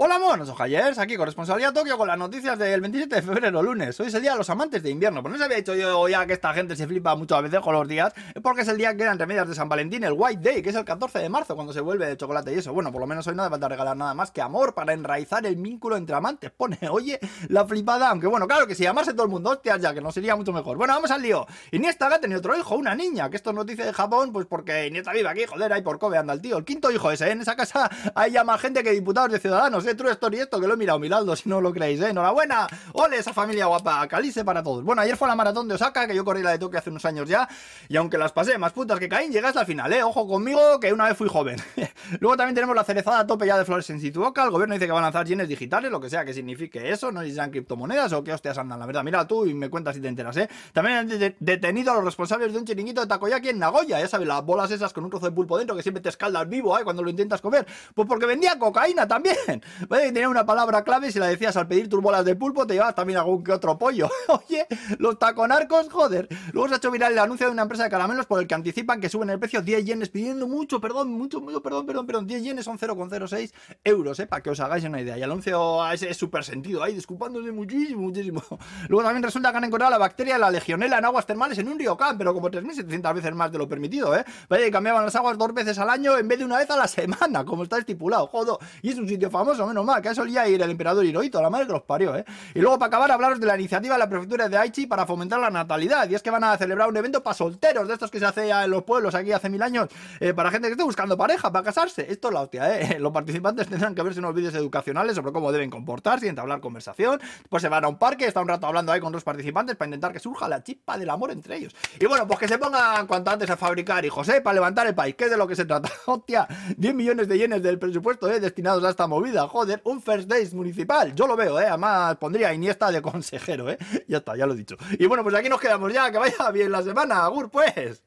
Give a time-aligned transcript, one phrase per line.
[0.00, 3.98] Hola monos, ojayers, aquí corresponsalía Tokio con las noticias del 27 de febrero, lunes.
[3.98, 5.22] Hoy es el día de los amantes de invierno.
[5.22, 7.74] Pues no se había dicho yo ya que esta gente se flipa muchas veces con
[7.74, 10.62] los días, porque es el día que eran remedias de San Valentín, el White Day,
[10.62, 12.72] que es el 14 de marzo, cuando se vuelve el chocolate y eso.
[12.72, 15.44] Bueno, por lo menos hoy no hace falta regalar nada más que amor para enraizar
[15.44, 16.52] el vínculo entre amantes.
[16.52, 17.18] Pone, oye,
[17.48, 20.12] la flipada, aunque bueno, claro que si amarse todo el mundo, hostias, ya que no
[20.12, 20.76] sería mucho mejor.
[20.76, 21.44] Bueno, vamos al lío.
[21.72, 24.86] Iniesta ha tenido otro hijo, una niña, que esto es noticia de Japón, pues porque
[24.86, 26.56] Iniesta vive aquí, joder, ahí por Kobe anda el tío.
[26.56, 27.32] El quinto hijo ese, ¿eh?
[27.32, 29.94] en esa casa hay ya más gente que diputados de ciudadanos, ¿eh?
[29.94, 32.10] True Story esto, que lo he mirado, miradlo si no lo creéis, ¿eh?
[32.10, 32.66] Enhorabuena.
[32.92, 34.06] Ole, esa familia guapa.
[34.08, 34.84] Calice para todos.
[34.84, 37.04] Bueno, ayer fue la maratón de Osaka, que yo corrí la de Tokio hace unos
[37.04, 37.48] años ya.
[37.88, 40.02] Y aunque las pasé más putas que caen, llegas al final, ¿eh?
[40.02, 41.56] Ojo conmigo, que una vez fui joven.
[42.20, 44.44] Luego también tenemos la cerezada a tope ya de flores en Situoka.
[44.44, 47.12] El gobierno dice que van a lanzar yenes digitales, lo que sea que signifique eso.
[47.12, 49.04] No sean criptomonedas o qué hostias andan, la verdad.
[49.04, 50.48] Mira tú y me cuentas si te enteras, ¿eh?
[50.72, 54.00] También han detenido a los responsables de un chiringuito de takoyaki en Nagoya.
[54.00, 56.48] Ya sabes, las bolas esas con un trozo de pulpo dentro que siempre te escaldas
[56.48, 56.84] vivo, ¿eh?
[56.84, 57.66] Cuando lo intentas comer.
[57.94, 59.36] Pues porque vendía cocaína también.
[59.88, 60.12] ¿Vale?
[60.12, 62.94] Tenía una palabra clave si la decías al pedir tus bolas de pulpo, te llevas
[62.94, 64.08] también algún que otro pollo.
[64.28, 64.66] Oye,
[64.98, 66.28] los taconarcos, joder.
[66.52, 68.54] Luego se ha hecho viral el anuncio de una empresa de caramelos por el que
[68.54, 72.26] anticipan que suben el precio 10 yenes, pidiendo mucho, perdón, mucho, mucho, perdón, perdón, perdón.
[72.26, 73.52] 10 yenes son 0,06
[73.84, 74.26] euros, ¿eh?
[74.26, 75.16] Para que os hagáis una idea.
[75.18, 78.42] Y el anuncio es súper sentido, ahí disculpándose muchísimo, muchísimo.
[78.88, 81.68] Luego también resulta que han encontrado la bacteria de la legionela en aguas termales en
[81.68, 84.24] un río Can, pero como 3.700 veces más de lo permitido, ¿eh?
[84.48, 86.88] Vaya, cambiaban las aguas dos veces al año en vez de una vez a la
[86.88, 88.58] semana, como está estipulado, jodo.
[88.82, 91.40] Y es un sitio famoso, menos mal, que a eso solía ir el emperador Hirohito,
[91.40, 92.24] la madre que los parió, ¿eh?
[92.54, 95.40] Y luego, para acabar, hablaros de la iniciativa de la prefectura de Aichi para fomentar
[95.40, 96.08] la natalidad.
[96.10, 98.50] Y es que van a celebrar un evento para solteros, de estos que se hace
[98.50, 99.88] en los pueblos aquí hace mil años,
[100.20, 102.10] eh, para gente que esté buscando pareja, para casarse.
[102.10, 102.98] Esto es la hostia, ¿eh?
[103.00, 107.20] Los participantes tendrán que verse unos vídeos educacionales sobre cómo deben comportarse y entablar conversación.
[107.48, 109.88] Pues se van a un parque, está un rato hablando ahí con los participantes para
[109.88, 111.74] intentar que surja la chispa del amor entre ellos.
[112.00, 114.40] Y bueno, pues que se pongan cuanto antes a fabricar hijos, ¿eh?
[114.40, 115.90] Para levantar el país, que es de lo que se trata.
[116.06, 116.46] Hostia,
[116.76, 118.40] 10 millones de yenes del presupuesto, ¿eh?
[118.40, 119.46] Destinados a esta movida.
[119.58, 121.12] Joder, un First Days municipal.
[121.16, 121.66] Yo lo veo, ¿eh?
[121.66, 123.76] Además, pondría Iniesta de consejero, ¿eh?
[124.06, 124.76] Ya está, ya lo he dicho.
[125.00, 126.12] Y bueno, pues aquí nos quedamos ya.
[126.12, 127.24] Que vaya bien la semana.
[127.24, 128.04] Agur, pues.